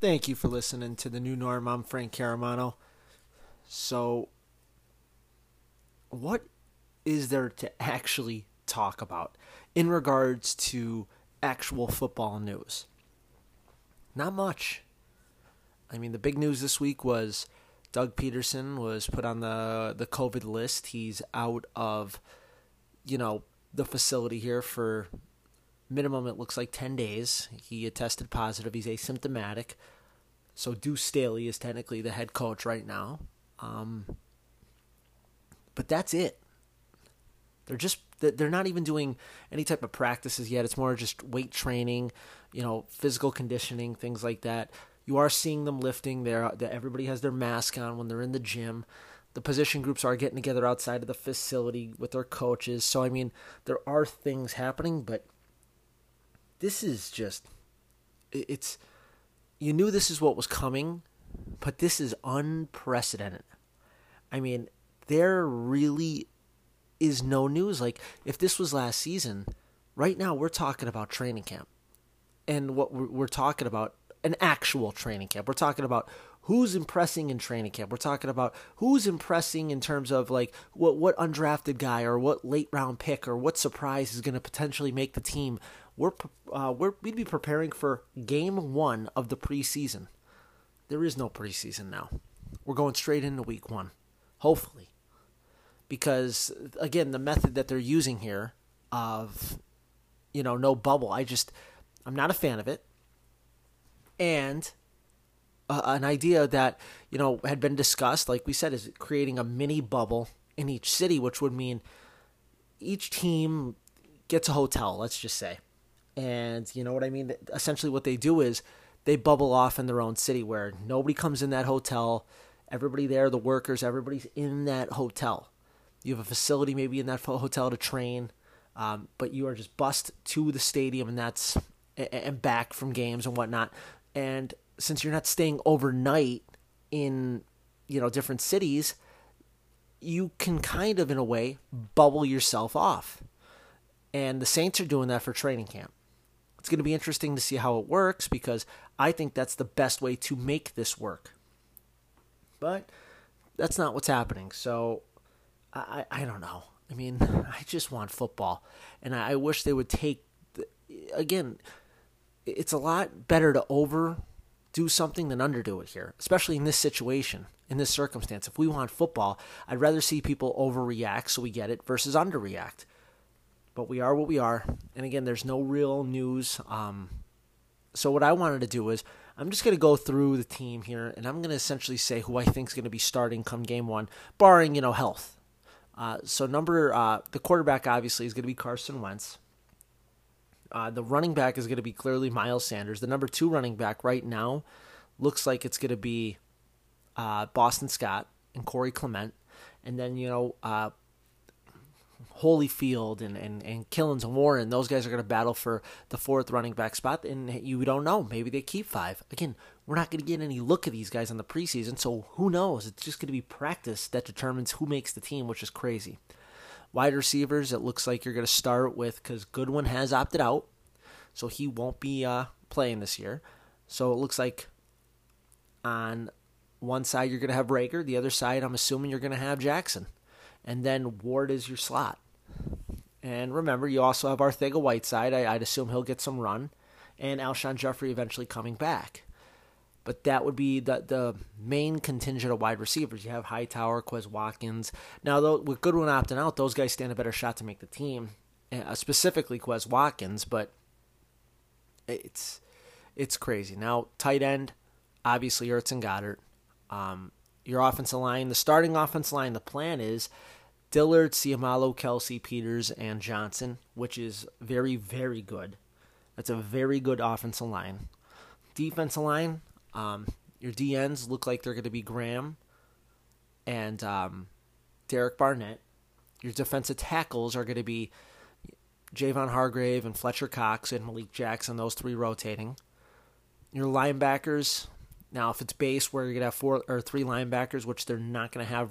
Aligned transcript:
Thank 0.00 0.28
you 0.28 0.34
for 0.34 0.48
listening 0.48 0.96
to 0.96 1.08
the 1.08 1.20
new 1.20 1.36
norm. 1.36 1.68
I'm 1.68 1.84
Frank 1.84 2.10
Caramano. 2.12 2.74
So, 3.68 4.30
what 6.08 6.42
is 7.04 7.28
there 7.28 7.48
to 7.50 7.82
actually 7.82 8.46
talk 8.66 9.00
about 9.00 9.36
in 9.76 9.88
regards 9.88 10.56
to 10.56 11.06
actual 11.40 11.86
football 11.86 12.40
news? 12.40 12.86
Not 14.16 14.32
much. 14.32 14.82
I 15.88 15.98
mean, 15.98 16.10
the 16.10 16.18
big 16.18 16.36
news 16.36 16.60
this 16.60 16.80
week 16.80 17.04
was 17.04 17.46
Doug 17.94 18.16
Pederson 18.16 18.76
was 18.76 19.06
put 19.06 19.24
on 19.24 19.38
the 19.38 19.94
the 19.96 20.04
COVID 20.06 20.42
list. 20.44 20.88
He's 20.88 21.22
out 21.32 21.64
of, 21.76 22.20
you 23.06 23.16
know, 23.16 23.44
the 23.72 23.84
facility 23.84 24.40
here 24.40 24.62
for 24.62 25.06
minimum. 25.88 26.26
It 26.26 26.36
looks 26.36 26.56
like 26.56 26.72
ten 26.72 26.96
days. 26.96 27.48
He 27.62 27.88
tested 27.90 28.30
positive. 28.30 28.74
He's 28.74 28.86
asymptomatic. 28.86 29.76
So 30.56 30.74
Deuce 30.74 31.04
Staley 31.04 31.46
is 31.46 31.56
technically 31.56 32.02
the 32.02 32.10
head 32.10 32.32
coach 32.32 32.66
right 32.66 32.84
now. 32.84 33.20
Um, 33.60 34.06
but 35.76 35.86
that's 35.86 36.12
it. 36.12 36.42
They're 37.66 37.76
just 37.76 38.00
they're 38.18 38.50
not 38.50 38.66
even 38.66 38.82
doing 38.82 39.16
any 39.52 39.62
type 39.62 39.84
of 39.84 39.92
practices 39.92 40.50
yet. 40.50 40.64
It's 40.64 40.76
more 40.76 40.96
just 40.96 41.22
weight 41.22 41.52
training, 41.52 42.10
you 42.52 42.62
know, 42.62 42.86
physical 42.88 43.30
conditioning, 43.30 43.94
things 43.94 44.24
like 44.24 44.40
that. 44.40 44.72
You 45.06 45.16
are 45.16 45.30
seeing 45.30 45.64
them 45.64 45.80
lifting. 45.80 46.24
There, 46.24 46.50
everybody 46.62 47.06
has 47.06 47.20
their 47.20 47.32
mask 47.32 47.76
on 47.78 47.96
when 47.96 48.08
they're 48.08 48.22
in 48.22 48.32
the 48.32 48.38
gym. 48.38 48.84
The 49.34 49.40
position 49.40 49.82
groups 49.82 50.04
are 50.04 50.16
getting 50.16 50.36
together 50.36 50.66
outside 50.66 51.02
of 51.02 51.08
the 51.08 51.14
facility 51.14 51.92
with 51.98 52.12
their 52.12 52.24
coaches. 52.24 52.84
So 52.84 53.02
I 53.02 53.08
mean, 53.08 53.32
there 53.64 53.78
are 53.86 54.06
things 54.06 54.54
happening, 54.54 55.02
but 55.02 55.26
this 56.60 56.82
is 56.82 57.10
just 57.10 57.46
it's 58.32 58.78
you 59.58 59.72
knew 59.72 59.90
this 59.90 60.10
is 60.10 60.20
what 60.20 60.36
was 60.36 60.46
coming, 60.46 61.02
but 61.60 61.78
this 61.78 62.00
is 62.00 62.14
unprecedented. 62.24 63.44
I 64.30 64.40
mean, 64.40 64.68
there 65.06 65.46
really 65.46 66.28
is 67.00 67.22
no 67.22 67.46
news. 67.46 67.80
Like, 67.80 68.00
if 68.24 68.38
this 68.38 68.58
was 68.58 68.74
last 68.74 69.00
season, 69.00 69.46
right 69.94 70.18
now 70.18 70.34
we're 70.34 70.48
talking 70.48 70.88
about 70.88 71.10
training 71.10 71.44
camp. 71.44 71.68
And 72.46 72.76
what 72.76 72.92
we're, 72.92 73.26
talking 73.26 73.66
about, 73.66 73.94
an 74.24 74.34
actual 74.40 74.90
training 74.90 75.28
camp. 75.28 75.46
We're 75.46 75.54
talking 75.54 75.84
about 75.84 76.08
who's 76.42 76.74
impressing 76.74 77.30
in 77.30 77.38
training 77.38 77.72
camp. 77.72 77.90
We're 77.90 77.98
talking 77.98 78.30
about 78.30 78.54
who's 78.76 79.06
impressing 79.06 79.70
in 79.70 79.80
terms 79.80 80.10
of 80.10 80.30
like 80.30 80.54
what 80.72 80.96
what 80.96 81.16
undrafted 81.16 81.78
guy 81.78 82.02
or 82.02 82.18
what 82.18 82.44
late 82.44 82.68
round 82.72 82.98
pick 82.98 83.28
or 83.28 83.36
what 83.36 83.58
surprise 83.58 84.14
is 84.14 84.20
going 84.20 84.34
to 84.34 84.40
potentially 84.40 84.90
make 84.92 85.12
the 85.12 85.20
team 85.20 85.60
we're 85.96 86.12
uh, 86.52 86.72
we're 86.76 86.94
we'd 87.02 87.16
be 87.16 87.24
preparing 87.24 87.70
for 87.70 88.02
game 88.26 88.74
one 88.74 89.08
of 89.14 89.28
the 89.28 89.36
preseason. 89.36 90.08
There 90.88 91.04
is 91.04 91.16
no 91.16 91.28
preseason 91.28 91.90
now. 91.90 92.08
We're 92.64 92.74
going 92.74 92.94
straight 92.94 93.24
into 93.24 93.42
week 93.42 93.70
one, 93.70 93.90
hopefully, 94.38 94.90
because 95.88 96.52
again, 96.80 97.12
the 97.12 97.18
method 97.18 97.54
that 97.54 97.68
they're 97.68 97.78
using 97.78 98.20
here 98.20 98.54
of, 98.90 99.58
you 100.32 100.42
know, 100.42 100.56
no 100.56 100.74
bubble. 100.74 101.12
I 101.12 101.24
just 101.24 101.52
I'm 102.04 102.16
not 102.16 102.30
a 102.30 102.34
fan 102.34 102.58
of 102.58 102.68
it, 102.68 102.84
and 104.18 104.70
uh, 105.68 105.82
an 105.84 106.04
idea 106.04 106.46
that 106.46 106.78
you 107.10 107.18
know 107.18 107.40
had 107.44 107.60
been 107.60 107.74
discussed, 107.74 108.28
like 108.28 108.46
we 108.46 108.52
said, 108.52 108.72
is 108.72 108.90
creating 108.98 109.38
a 109.38 109.44
mini 109.44 109.80
bubble 109.80 110.28
in 110.56 110.68
each 110.68 110.90
city, 110.90 111.18
which 111.18 111.40
would 111.40 111.52
mean 111.52 111.80
each 112.80 113.10
team 113.10 113.76
gets 114.28 114.48
a 114.48 114.52
hotel. 114.52 114.96
Let's 114.96 115.18
just 115.18 115.36
say 115.36 115.58
and 116.16 116.70
you 116.74 116.84
know 116.84 116.92
what 116.92 117.04
I 117.04 117.10
mean? 117.10 117.32
Essentially, 117.52 117.90
what 117.90 118.04
they 118.04 118.16
do 118.16 118.40
is 118.40 118.62
they 119.04 119.16
bubble 119.16 119.52
off 119.52 119.78
in 119.78 119.86
their 119.86 120.00
own 120.00 120.16
city 120.16 120.42
where 120.42 120.72
nobody 120.86 121.14
comes 121.14 121.42
in 121.42 121.50
that 121.50 121.64
hotel. 121.66 122.26
Everybody 122.70 123.06
there, 123.06 123.30
the 123.30 123.38
workers, 123.38 123.82
everybody's 123.82 124.26
in 124.34 124.64
that 124.64 124.90
hotel. 124.92 125.50
You 126.02 126.14
have 126.14 126.24
a 126.24 126.28
facility 126.28 126.74
maybe 126.74 127.00
in 127.00 127.06
that 127.06 127.20
hotel 127.20 127.70
to 127.70 127.76
train, 127.76 128.30
um, 128.76 129.08
but 129.18 129.32
you 129.32 129.46
are 129.46 129.54
just 129.54 129.76
bussed 129.76 130.12
to 130.26 130.52
the 130.52 130.58
stadium 130.58 131.08
and 131.08 131.18
that's 131.18 131.56
and 131.96 132.42
back 132.42 132.72
from 132.72 132.92
games 132.92 133.26
and 133.26 133.36
whatnot. 133.36 133.72
And 134.14 134.54
since 134.78 135.02
you're 135.02 135.12
not 135.12 135.26
staying 135.26 135.60
overnight 135.64 136.42
in 136.90 137.42
you 137.86 138.00
know 138.00 138.10
different 138.10 138.40
cities, 138.40 138.94
you 140.00 140.30
can 140.38 140.60
kind 140.60 140.98
of 140.98 141.10
in 141.10 141.18
a 141.18 141.24
way 141.24 141.58
bubble 141.94 142.24
yourself 142.24 142.76
off. 142.76 143.22
And 144.12 144.40
the 144.40 144.46
Saints 144.46 144.80
are 144.80 144.84
doing 144.84 145.08
that 145.08 145.22
for 145.22 145.32
training 145.32 145.66
camp. 145.66 145.92
It's 146.58 146.68
going 146.68 146.78
to 146.78 146.84
be 146.84 146.94
interesting 146.94 147.34
to 147.34 147.42
see 147.42 147.56
how 147.56 147.78
it 147.78 147.88
works 147.88 148.28
because 148.28 148.64
I 148.98 149.12
think 149.12 149.34
that's 149.34 149.56
the 149.56 149.64
best 149.64 150.00
way 150.00 150.16
to 150.16 150.36
make 150.36 150.74
this 150.74 150.98
work. 150.98 151.32
But 152.60 152.88
that's 153.56 153.76
not 153.76 153.92
what's 153.92 154.06
happening. 154.06 154.50
So 154.52 155.02
I, 155.74 156.06
I 156.10 156.24
don't 156.24 156.40
know. 156.40 156.62
I 156.90 156.94
mean, 156.94 157.18
I 157.50 157.62
just 157.66 157.90
want 157.90 158.10
football. 158.10 158.64
And 159.02 159.14
I 159.14 159.36
wish 159.36 159.64
they 159.64 159.72
would 159.72 159.88
take, 159.88 160.24
the, 160.54 160.66
again, 161.12 161.58
it's 162.46 162.72
a 162.72 162.78
lot 162.78 163.28
better 163.28 163.52
to 163.52 163.64
overdo 163.68 164.88
something 164.88 165.28
than 165.28 165.38
underdo 165.38 165.82
it 165.82 165.90
here, 165.90 166.14
especially 166.18 166.56
in 166.56 166.64
this 166.64 166.76
situation, 166.76 167.46
in 167.68 167.78
this 167.78 167.90
circumstance. 167.90 168.48
If 168.48 168.58
we 168.58 168.66
want 168.66 168.90
football, 168.90 169.38
I'd 169.68 169.80
rather 169.80 170.00
see 170.00 170.20
people 170.20 170.54
overreact 170.58 171.28
so 171.28 171.42
we 171.42 171.50
get 171.50 171.70
it 171.70 171.82
versus 171.84 172.14
underreact 172.14 172.84
but 173.74 173.88
we 173.88 174.00
are 174.00 174.14
what 174.14 174.28
we 174.28 174.38
are. 174.38 174.64
And 174.94 175.04
again, 175.04 175.24
there's 175.24 175.44
no 175.44 175.60
real 175.60 176.04
news. 176.04 176.60
Um, 176.68 177.10
so 177.92 178.10
what 178.10 178.22
I 178.22 178.32
wanted 178.32 178.60
to 178.62 178.66
do 178.66 178.88
is 178.90 179.04
I'm 179.36 179.50
just 179.50 179.64
going 179.64 179.76
to 179.76 179.80
go 179.80 179.96
through 179.96 180.36
the 180.36 180.44
team 180.44 180.82
here, 180.82 181.12
and 181.16 181.26
I'm 181.26 181.36
going 181.36 181.50
to 181.50 181.56
essentially 181.56 181.96
say 181.96 182.20
who 182.20 182.36
I 182.36 182.44
think 182.44 182.68
is 182.68 182.74
going 182.74 182.84
to 182.84 182.90
be 182.90 182.98
starting 182.98 183.44
come 183.44 183.62
game 183.62 183.86
one, 183.86 184.08
barring 184.38 184.74
you 184.74 184.80
know 184.80 184.92
health. 184.92 185.36
Uh, 185.96 186.18
so 186.24 186.46
number 186.46 186.92
uh, 186.94 187.20
the 187.32 187.38
quarterback 187.38 187.86
obviously 187.86 188.26
is 188.26 188.34
going 188.34 188.42
to 188.42 188.48
be 188.48 188.54
Carson 188.54 189.00
Wentz. 189.00 189.38
Uh, 190.74 190.90
the 190.90 191.04
running 191.04 191.34
back 191.34 191.56
is 191.56 191.68
going 191.68 191.76
to 191.76 191.82
be 191.82 191.92
clearly 191.92 192.28
Miles 192.28 192.64
Sanders. 192.64 192.98
The 192.98 193.06
number 193.06 193.28
two 193.28 193.48
running 193.48 193.76
back 193.76 194.02
right 194.02 194.24
now 194.24 194.64
looks 195.20 195.46
like 195.46 195.64
it's 195.64 195.78
going 195.78 195.90
to 195.90 195.96
be 195.96 196.36
uh, 197.16 197.46
Boston 197.54 197.86
Scott 197.88 198.26
and 198.56 198.64
Corey 198.64 198.90
Clement. 198.90 199.34
And 199.84 200.00
then, 200.00 200.16
you 200.16 200.28
know, 200.28 200.56
uh, 200.64 200.90
Holyfield 202.40 203.20
and, 203.20 203.36
and, 203.36 203.62
and 203.62 203.88
Killins 203.90 204.24
and 204.24 204.34
Warren, 204.34 204.70
those 204.70 204.88
guys 204.88 205.06
are 205.06 205.10
going 205.10 205.22
to 205.22 205.28
battle 205.28 205.54
for 205.54 205.80
the 206.08 206.18
fourth 206.18 206.50
running 206.50 206.72
back 206.72 206.96
spot, 206.96 207.24
and 207.24 207.64
you 207.64 207.84
don't 207.84 208.02
know. 208.02 208.24
Maybe 208.24 208.50
they 208.50 208.62
keep 208.62 208.86
five. 208.86 209.22
Again, 209.30 209.54
we're 209.86 209.94
not 209.94 210.10
going 210.10 210.20
to 210.20 210.26
get 210.26 210.40
any 210.40 210.58
look 210.58 210.88
at 210.88 210.92
these 210.92 211.10
guys 211.10 211.30
in 211.30 211.36
the 211.36 211.44
preseason, 211.44 211.96
so 211.96 212.26
who 212.30 212.50
knows? 212.50 212.86
It's 212.88 213.04
just 213.04 213.20
going 213.20 213.28
to 213.28 213.32
be 213.32 213.40
practice 213.40 214.08
that 214.08 214.24
determines 214.24 214.72
who 214.72 214.86
makes 214.86 215.12
the 215.12 215.20
team, 215.20 215.46
which 215.46 215.62
is 215.62 215.70
crazy. 215.70 216.18
Wide 216.94 217.12
receivers, 217.12 217.72
it 217.72 217.80
looks 217.80 218.06
like 218.06 218.24
you're 218.24 218.32
going 218.34 218.46
to 218.46 218.52
start 218.52 218.96
with 218.96 219.20
because 219.20 219.44
Goodwin 219.44 219.86
has 219.86 220.12
opted 220.12 220.40
out, 220.40 220.66
so 221.32 221.48
he 221.48 221.66
won't 221.66 221.98
be 221.98 222.24
uh, 222.24 222.44
playing 222.70 223.00
this 223.00 223.18
year. 223.18 223.42
So 223.88 224.12
it 224.12 224.16
looks 224.16 224.38
like 224.38 224.68
on 225.84 226.30
one 226.78 227.02
side 227.02 227.30
you're 227.30 227.40
going 227.40 227.48
to 227.50 227.56
have 227.56 227.66
Reagor, 227.66 228.06
the 228.06 228.16
other 228.16 228.30
side 228.30 228.62
I'm 228.62 228.74
assuming 228.74 229.10
you're 229.10 229.18
going 229.18 229.32
to 229.32 229.36
have 229.36 229.58
Jackson, 229.58 230.06
and 230.64 230.84
then 230.84 231.18
Ward 231.18 231.50
is 231.50 231.68
your 231.68 231.76
slot. 231.76 232.20
And 233.24 233.52
remember, 233.52 233.88
you 233.88 234.00
also 234.00 234.28
have 234.28 234.38
Arcega-Whiteside. 234.38 235.34
I, 235.34 235.52
would 235.52 235.62
assume 235.62 235.88
he'll 235.88 236.04
get 236.04 236.20
some 236.20 236.38
run, 236.38 236.70
and 237.18 237.40
Alshon 237.40 237.74
Jeffery 237.74 238.12
eventually 238.12 238.46
coming 238.46 238.74
back. 238.74 239.24
But 240.04 240.24
that 240.24 240.44
would 240.44 240.56
be 240.56 240.80
the 240.80 241.02
the 241.06 241.34
main 241.58 241.98
contingent 241.98 242.52
of 242.52 242.60
wide 242.60 242.78
receivers. 242.78 243.24
You 243.24 243.30
have 243.30 243.46
Hightower, 243.46 244.02
Quez 244.02 244.26
Watkins. 244.26 244.92
Now, 245.22 245.40
though, 245.40 245.58
with 245.60 245.80
Goodwin 245.80 246.08
opting 246.08 246.38
out, 246.38 246.56
those 246.56 246.74
guys 246.74 246.92
stand 246.92 247.10
a 247.10 247.14
better 247.14 247.32
shot 247.32 247.56
to 247.58 247.64
make 247.64 247.80
the 247.80 247.86
team, 247.86 248.30
uh, 248.70 248.94
specifically 248.94 249.58
Quez 249.58 249.86
Watkins. 249.86 250.44
But 250.44 250.72
it's 252.06 252.60
it's 253.16 253.36
crazy. 253.36 253.76
Now, 253.76 254.08
tight 254.18 254.42
end, 254.42 254.72
obviously 255.24 255.68
Ertz 255.68 255.92
and 255.92 256.02
Goddard. 256.02 256.38
Um, 256.90 257.32
your 257.64 257.80
offensive 257.80 258.18
line, 258.18 258.48
the 258.50 258.54
starting 258.54 258.96
offensive 258.96 259.32
line, 259.32 259.52
the 259.54 259.60
plan 259.60 260.00
is 260.00 260.28
Dillard, 260.90 261.32
Seumalo, 261.32 261.96
Kelce, 261.96 262.42
Peters, 262.42 262.90
and 262.90 263.20
Johnson, 263.20 263.78
which 263.94 264.18
is 264.18 264.46
very, 264.60 264.96
very 264.96 265.42
good. 265.42 265.76
That's 266.36 266.50
a 266.50 266.56
very 266.56 267.00
good 267.00 267.20
offensive 267.20 267.68
line. 267.68 268.08
Defensive 268.74 269.22
line, 269.22 269.60
um, 269.94 270.26
your 270.60 270.72
DNs 270.72 271.28
look 271.28 271.46
like 271.46 271.62
they're 271.62 271.74
going 271.74 271.84
to 271.84 271.90
be 271.90 272.02
Graham 272.02 272.56
and 273.66 274.02
um, 274.02 274.46
Derek 275.08 275.38
Barnett. 275.38 275.80
Your 276.42 276.52
defensive 276.52 276.96
tackles 276.96 277.56
are 277.56 277.64
going 277.64 277.76
to 277.76 277.82
be 277.82 278.10
Javon 279.14 279.50
Hargrave 279.50 280.04
and 280.04 280.16
Fletcher 280.16 280.48
Cox 280.48 280.92
and 280.92 281.06
Malik 281.06 281.32
Jackson, 281.32 281.76
those 281.76 281.94
three 281.94 282.14
rotating. 282.14 282.76
Your 283.72 283.86
linebackers, 283.86 284.86
Now, 285.32 285.50
if 285.50 285.60
it's 285.60 285.72
base 285.72 286.12
where 286.12 286.24
you're 286.24 286.34
gonna 286.34 286.46
have 286.46 286.54
four 286.54 286.84
or 286.88 287.00
three 287.00 287.24
linebackers, 287.24 287.84
which 287.84 288.06
they're 288.06 288.18
not 288.18 288.52
gonna 288.52 288.64
have, 288.64 288.90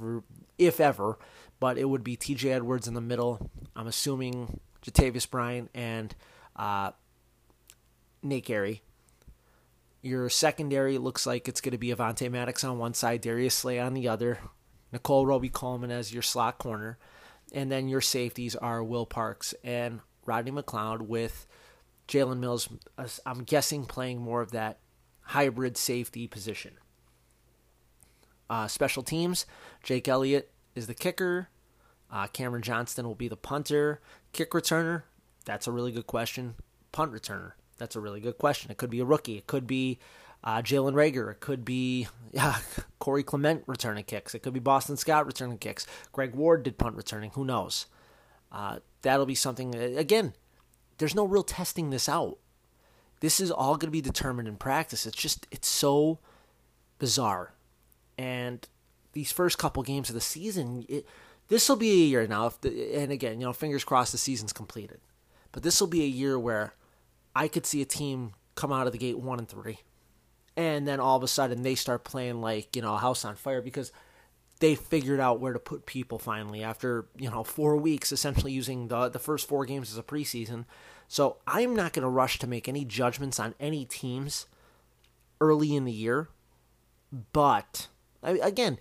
if 0.57 0.79
ever, 0.79 1.17
but 1.59 1.77
it 1.77 1.85
would 1.85 2.03
be 2.03 2.15
T.J. 2.15 2.51
Edwards 2.51 2.87
in 2.87 2.93
the 2.93 3.01
middle. 3.01 3.49
I'm 3.75 3.87
assuming 3.87 4.59
Jatavis 4.81 5.29
Bryan 5.29 5.69
and 5.73 6.13
uh, 6.55 6.91
Nate 8.21 8.45
Gerry. 8.45 8.81
Your 10.03 10.29
secondary 10.29 10.97
looks 10.97 11.25
like 11.25 11.47
it's 11.47 11.61
going 11.61 11.71
to 11.71 11.77
be 11.77 11.87
Avonte 11.87 12.29
Maddox 12.29 12.63
on 12.65 12.77
one 12.77 12.93
side, 12.93 13.21
Darius 13.21 13.55
Slay 13.55 13.79
on 13.79 13.93
the 13.93 14.09
other, 14.09 14.37
Nickell 14.91 15.25
Robey-Coleman 15.25 15.91
as 15.91 16.13
your 16.13 16.21
slot 16.21 16.57
corner, 16.57 16.99
and 17.53 17.71
then 17.71 17.87
your 17.87 18.01
safeties 18.01 18.53
are 18.57 18.83
Will 18.83 19.05
Parks 19.05 19.55
and 19.63 20.01
Rodney 20.25 20.51
McLeod 20.51 21.03
with 21.03 21.47
Jalen 22.09 22.39
Mills. 22.39 22.67
I'm 23.25 23.45
guessing 23.45 23.85
playing 23.85 24.19
more 24.19 24.41
of 24.41 24.51
that 24.51 24.79
hybrid 25.21 25.77
safety 25.77 26.27
position. 26.27 26.73
Uh, 28.49 28.67
special 28.67 29.03
teams, 29.03 29.45
Jake 29.83 30.09
Elliott 30.09 30.51
is 30.75 30.87
the 30.87 30.93
kicker. 30.93 31.47
Uh, 32.11 32.27
Cameron 32.27 32.61
Johnston 32.61 33.07
will 33.07 33.15
be 33.15 33.29
the 33.29 33.37
punter. 33.37 34.01
Kick 34.33 34.51
returner, 34.51 35.03
that's 35.45 35.65
a 35.65 35.71
really 35.71 35.93
good 35.93 36.07
question. 36.07 36.55
Punt 36.91 37.13
returner, 37.13 37.53
that's 37.77 37.95
a 37.95 37.99
really 37.99 38.19
good 38.19 38.37
question. 38.37 38.71
It 38.71 38.77
could 38.77 38.89
be 38.89 38.99
a 38.99 39.05
rookie. 39.05 39.37
It 39.37 39.47
could 39.47 39.67
be 39.67 39.99
uh, 40.43 40.61
Jalen 40.61 40.93
Reagor. 40.93 41.31
It 41.31 41.39
could 41.39 41.63
be 41.63 42.07
Corey 42.99 43.23
Clement 43.23 43.63
returning 43.67 44.03
kicks. 44.03 44.35
It 44.35 44.39
could 44.39 44.53
be 44.53 44.59
Boston 44.59 44.97
Scott 44.97 45.25
returning 45.25 45.57
kicks. 45.57 45.87
Greg 46.11 46.35
Ward 46.35 46.63
did 46.63 46.77
punt 46.77 46.95
returning. 46.95 47.31
Who 47.31 47.45
knows? 47.45 47.85
Uh, 48.51 48.79
that'll 49.01 49.25
be 49.25 49.35
something. 49.35 49.73
Again, 49.75 50.33
there's 50.97 51.15
no 51.15 51.25
real 51.25 51.43
testing 51.43 51.89
this 51.89 52.07
out. 52.07 52.37
This 53.19 53.39
is 53.39 53.51
all 53.51 53.75
going 53.75 53.87
to 53.87 53.91
be 53.91 54.01
determined 54.01 54.47
in 54.47 54.57
practice. 54.57 55.05
It's 55.05 55.17
just 55.17 55.47
it's 55.49 55.67
so 55.67 56.19
bizarre, 56.99 57.53
and 58.17 58.67
these 59.13 59.31
first 59.31 59.57
couple 59.57 59.81
games 59.83 60.09
of 60.09 60.15
the 60.15 60.21
season, 60.21 60.85
this 61.47 61.69
will 61.69 61.77
be 61.77 61.91
a 61.91 62.05
year 62.05 62.27
now. 62.27 62.51
The, 62.61 62.95
and 62.95 63.11
again, 63.13 63.39
you 63.39 63.45
know, 63.45 63.53
fingers 63.53 63.85
crossed 63.85 64.11
the 64.11 64.17
season's 64.17 64.51
completed, 64.51 64.99
but 65.53 65.63
this 65.63 65.79
will 65.79 65.87
be 65.87 66.03
a 66.03 66.07
year 66.07 66.37
where 66.37 66.73
I 67.35 67.47
could 67.47 67.65
see 67.65 67.81
a 67.81 67.85
team 67.85 68.33
come 68.55 68.71
out 68.71 68.87
of 68.87 68.93
the 68.93 68.99
gate 68.99 69.19
one 69.19 69.39
and 69.39 69.47
three, 69.47 69.79
and 70.55 70.87
then 70.87 70.99
all 70.99 71.17
of 71.17 71.23
a 71.23 71.27
sudden 71.27 71.63
they 71.63 71.75
start 71.75 72.03
playing 72.03 72.41
like 72.41 72.75
you 72.75 72.81
know 72.81 72.95
a 72.95 72.99
house 72.99 73.25
on 73.25 73.35
fire 73.35 73.61
because 73.61 73.91
they 74.59 74.75
figured 74.75 75.19
out 75.19 75.39
where 75.39 75.53
to 75.53 75.59
put 75.59 75.85
people 75.85 76.19
finally 76.19 76.63
after 76.63 77.07
you 77.17 77.29
know 77.29 77.43
four 77.43 77.75
weeks 77.75 78.11
essentially 78.11 78.51
using 78.61 78.87
the 78.87 79.09
the 79.09 79.19
first 79.19 79.47
four 79.47 79.65
games 79.65 79.91
as 79.91 79.97
a 79.97 80.03
preseason 80.03 80.65
so 81.13 81.37
I'm 81.45 81.75
not 81.75 81.93
going 81.93 82.01
to 82.01 82.09
rush 82.09 82.39
to 82.39 82.47
make 82.47 82.67
any 82.67 82.85
judgments 82.85 83.39
on 83.39 83.53
any 83.59 83.85
teams 83.85 84.47
early 85.39 85.75
in 85.75 85.85
the 85.85 85.91
year. 85.91 86.29
But 87.11 87.87
again, 88.23 88.79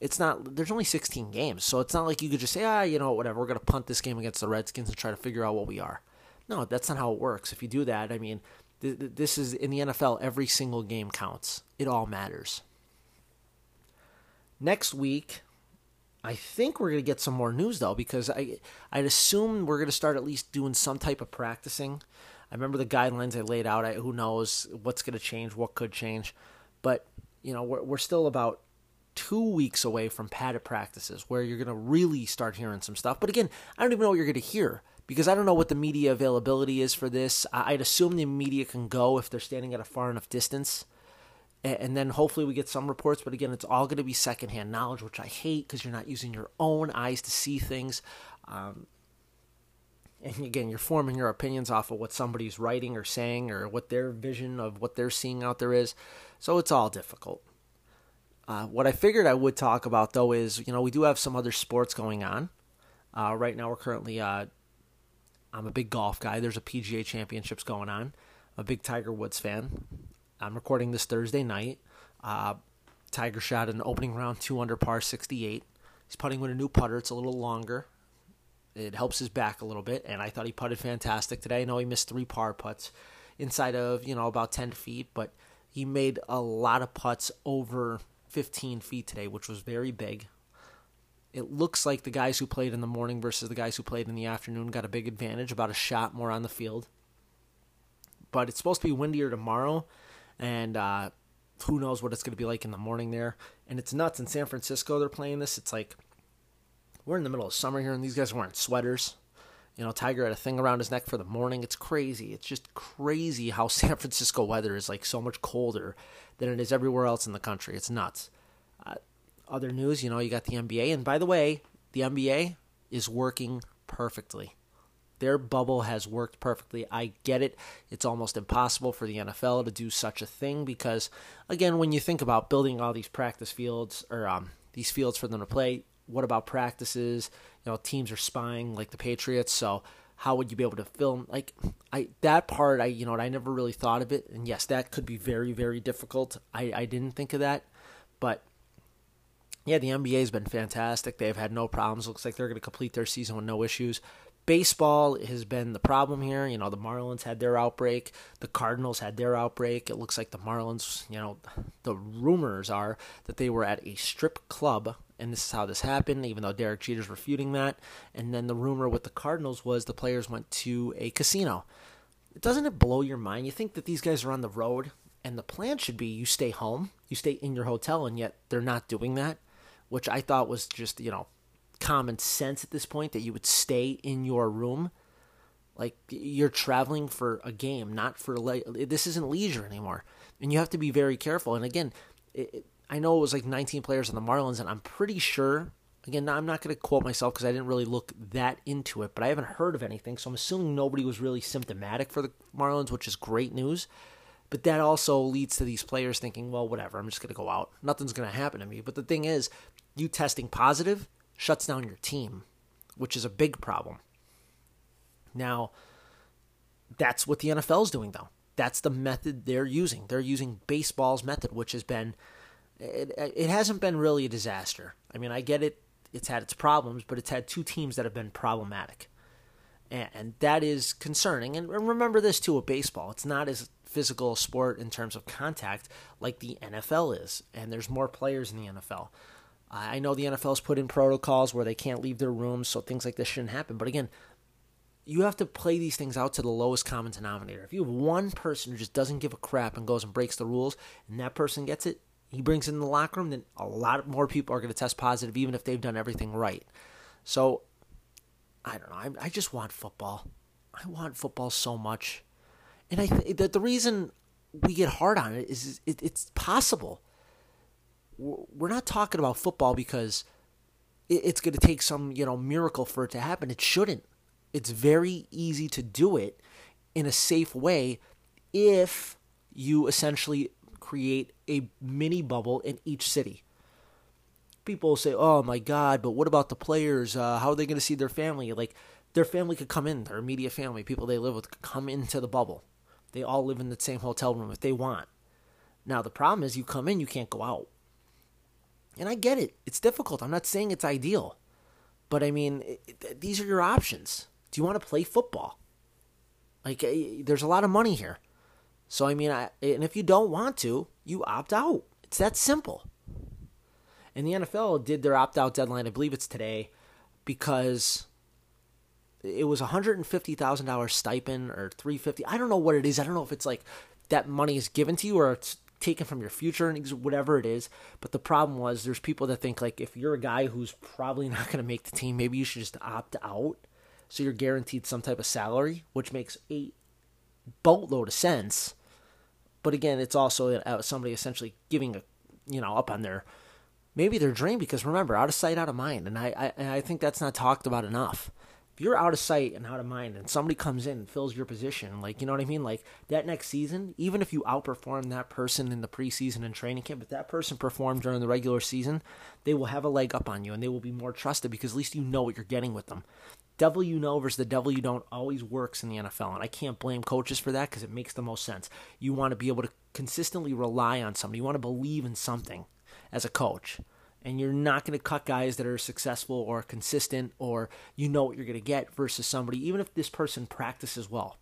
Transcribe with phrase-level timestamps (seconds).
[0.00, 0.54] it's not.
[0.54, 3.12] There's only 16 games, so it's not like you could just say, ah, you know,
[3.12, 3.40] whatever.
[3.40, 5.66] We're going to punt this game against the Redskins and try to figure out what
[5.66, 6.02] we are.
[6.48, 7.52] No, that's not how it works.
[7.52, 8.40] If you do that, I mean,
[8.80, 10.20] th- this is in the NFL.
[10.20, 11.62] Every single game counts.
[11.78, 12.62] It all matters.
[14.60, 15.42] Next week,
[16.24, 18.58] I think we're going to get some more news though because I
[18.90, 22.02] I'd assume we're going to start at least doing some type of practicing.
[22.50, 23.84] I remember the guidelines I laid out.
[23.84, 26.34] I, who knows what's going to change, what could change,
[26.82, 27.06] but
[27.42, 28.60] you know we're we're still about
[29.14, 33.20] two weeks away from padded practices where you're going to really start hearing some stuff.
[33.20, 35.54] But again, I don't even know what you're going to hear because I don't know
[35.54, 37.46] what the media availability is for this.
[37.52, 40.84] I'd assume the media can go if they're standing at a far enough distance
[41.74, 43.22] and then hopefully we get some reports.
[43.22, 46.08] But again, it's all going to be secondhand knowledge, which I hate because you're not
[46.08, 48.02] using your own eyes to see things.
[48.46, 48.86] Um,
[50.22, 53.88] and again, you're forming your opinions off of what somebody's writing or saying or what
[53.88, 55.94] their vision of what they're seeing out there is.
[56.38, 57.42] So it's all difficult.
[58.46, 61.18] Uh, what I figured I would talk about though is, you know, we do have
[61.18, 62.48] some other sports going on.
[63.12, 64.46] Uh, right now, we're currently, uh,
[65.52, 66.40] I'm a big golf guy.
[66.40, 68.12] There's a PGA Championships going on.
[68.56, 69.84] I'm a big Tiger Woods fan.
[70.40, 71.78] I'm recording this Thursday night.
[72.22, 72.54] Uh,
[73.10, 75.62] Tiger shot an opening round two under par 68.
[76.06, 76.98] He's putting with a new putter.
[76.98, 77.86] It's a little longer.
[78.74, 81.62] It helps his back a little bit, and I thought he putted fantastic today.
[81.62, 82.92] I know he missed three par putts
[83.38, 85.32] inside of you know about 10 feet, but
[85.70, 90.26] he made a lot of putts over 15 feet today, which was very big.
[91.36, 94.08] It looks like the guys who played in the morning versus the guys who played
[94.08, 96.88] in the afternoon got a big advantage, about a shot more on the field.
[98.32, 99.84] But it's supposed to be windier tomorrow
[100.38, 101.10] and uh,
[101.64, 103.36] who knows what it's going to be like in the morning there.
[103.68, 104.98] And it's nuts in San Francisco.
[104.98, 105.58] They're playing this.
[105.58, 105.94] It's like
[107.04, 109.16] we're in the middle of summer here, and these guys are wearing sweaters.
[109.76, 111.62] You know, Tiger had a thing around his neck for the morning.
[111.62, 112.32] It's crazy.
[112.32, 115.94] It's just crazy how San Francisco weather is like so much colder
[116.38, 117.76] than it is everywhere else in the country.
[117.76, 118.30] It's nuts.
[119.48, 121.62] Other news, you know, you got the NBA, and by the way,
[121.92, 122.56] the NBA
[122.90, 124.56] is working perfectly.
[125.18, 126.84] Their bubble has worked perfectly.
[126.90, 127.56] I get it.
[127.88, 131.10] It's almost impossible for the NFL to do such a thing because,
[131.48, 135.28] again, when you think about building all these practice fields or um, these fields for
[135.28, 137.30] them to play, what about practices?
[137.64, 139.82] You know, teams are spying like the Patriots, so
[140.16, 141.52] how would you be able to film like
[141.92, 144.90] I that part I you know I never really thought of it and yes that
[144.90, 147.64] could be very very difficult I I didn't think of that
[148.18, 148.42] but
[149.66, 152.60] yeah the NBA has been fantastic they've had no problems looks like they're going to
[152.60, 154.00] complete their season with no issues
[154.46, 156.46] baseball has been the problem here.
[156.46, 159.90] You know, the Marlins had their outbreak, the Cardinals had their outbreak.
[159.90, 161.36] It looks like the Marlins, you know,
[161.82, 165.82] the rumors are that they were at a strip club, and this is how this
[165.82, 167.78] happened, even though Derek Jeter's refuting that.
[168.14, 171.64] And then the rumor with the Cardinals was the players went to a casino.
[172.40, 173.46] Doesn't it blow your mind?
[173.46, 174.92] You think that these guys are on the road,
[175.24, 178.36] and the plan should be you stay home, you stay in your hotel, and yet
[178.48, 179.38] they're not doing that,
[179.88, 181.26] which I thought was just, you know,
[181.80, 184.90] common sense at this point that you would stay in your room.
[185.76, 190.04] Like you're traveling for a game, not for le- this isn't leisure anymore,
[190.40, 191.54] and you have to be very careful.
[191.54, 191.92] And again,
[192.32, 195.18] it, it, I know it was like 19 players on the Marlins, and I'm pretty
[195.18, 195.72] sure.
[196.06, 199.12] Again, I'm not going to quote myself because I didn't really look that into it,
[199.14, 202.30] but I haven't heard of anything, so I'm assuming nobody was really symptomatic for the
[202.56, 203.88] Marlins, which is great news.
[204.48, 207.48] But that also leads to these players thinking, well, whatever, I'm just going to go
[207.48, 207.72] out.
[207.82, 208.80] Nothing's going to happen to me.
[208.80, 209.50] But the thing is,
[209.96, 212.44] you testing positive shuts down your team,
[212.96, 213.98] which is a big problem.
[215.34, 215.70] Now,
[216.98, 218.28] that's what the NFL is doing, though.
[218.56, 220.04] That's the method they're using.
[220.08, 222.14] They're using baseball's method, which has been,
[222.78, 224.94] it, it hasn't been really a disaster.
[225.14, 228.06] I mean, I get it, it's had its problems, but it's had two teams that
[228.06, 229.10] have been problematic.
[229.90, 231.56] And, and that is concerning.
[231.56, 233.10] And remember this, too, with baseball.
[233.10, 235.88] It's not as physical a sport in terms of contact
[236.20, 239.08] like the NFL is, and there's more players in the NFL.
[239.70, 243.04] I know the NFL's put in protocols where they can't leave their rooms, so things
[243.04, 243.76] like this shouldn't happen.
[243.76, 244.08] But again,
[245.04, 247.62] you have to play these things out to the lowest common denominator.
[247.62, 250.36] If you have one person who just doesn't give a crap and goes and breaks
[250.36, 250.76] the rules,
[251.08, 254.06] and that person gets it, he brings it in the locker room, then a lot
[254.08, 256.64] more people are going to test positive, even if they've done everything right.
[257.24, 257.62] So,
[258.64, 259.20] I don't know.
[259.20, 260.26] I, I just want football.
[260.74, 262.24] I want football so much,
[262.90, 264.12] and I th- the, the reason
[264.52, 267.00] we get hard on it is it, it's possible.
[268.18, 270.24] We're not talking about football because
[271.08, 273.50] it's going to take some you know miracle for it to happen.
[273.50, 274.04] It shouldn't
[274.56, 276.40] it's very easy to do it
[276.94, 278.00] in a safe way
[278.54, 279.18] if
[279.52, 283.42] you essentially create a mini bubble in each city.
[284.64, 287.16] People say, "Oh my God!" But what about the players?
[287.16, 288.50] Uh, how are they going to see their family?
[288.54, 288.74] Like
[289.12, 292.18] their family could come in, their immediate family, people they live with, could come into
[292.18, 292.64] the bubble.
[293.12, 295.06] They all live in the same hotel room if they want.
[295.84, 297.68] Now the problem is, you come in, you can't go out.
[298.98, 300.22] And I get it; it's difficult.
[300.22, 301.36] I'm not saying it's ideal,
[302.08, 304.28] but I mean, it, it, these are your options.
[304.50, 305.58] Do you want to play football?
[306.64, 308.18] Like, eh, there's a lot of money here.
[308.88, 311.84] So, I mean, I, and if you don't want to, you opt out.
[312.04, 312.84] It's that simple.
[314.14, 316.70] And the NFL did their opt out deadline, I believe it's today,
[317.24, 318.06] because
[319.22, 322.98] it was a $150,000 stipend or 350 I don't know what it is.
[322.98, 323.62] I don't know if it's like
[324.08, 327.46] that money is given to you or it's taken from your future earnings, whatever it
[327.46, 327.68] is.
[328.00, 331.28] But the problem was there's people that think like if you're a guy who's probably
[331.30, 333.58] not going to make the team, maybe you should just opt out
[334.08, 336.72] so you're guaranteed some type of salary, which makes a
[337.62, 338.74] boatload of sense.
[339.62, 342.02] But again, it's also somebody essentially giving a,
[342.48, 343.24] you know, up on their
[343.96, 346.70] maybe their dream because remember, out of sight, out of mind, and I, I and
[346.70, 348.30] I think that's not talked about enough.
[348.76, 351.34] If you're out of sight and out of mind, and somebody comes in and fills
[351.34, 354.42] your position, like you know what I mean, like that next season, even if you
[354.42, 358.28] outperform that person in the preseason and training camp, if that person performed during the
[358.28, 359.02] regular season,
[359.44, 361.72] they will have a leg up on you and they will be more trusted because
[361.72, 363.02] at least you know what you're getting with them
[363.58, 366.34] devil you know versus the devil you don't always works in the NFL.
[366.34, 368.68] And I can't blame coaches for that because it makes the most sense.
[368.98, 372.14] You want to be able to consistently rely on somebody, you want to believe in
[372.14, 372.66] something
[373.12, 373.78] as a coach.
[374.26, 378.24] And you're not going to cut guys that are successful or consistent or you know
[378.24, 381.38] what you're going to get versus somebody, even if this person practices well.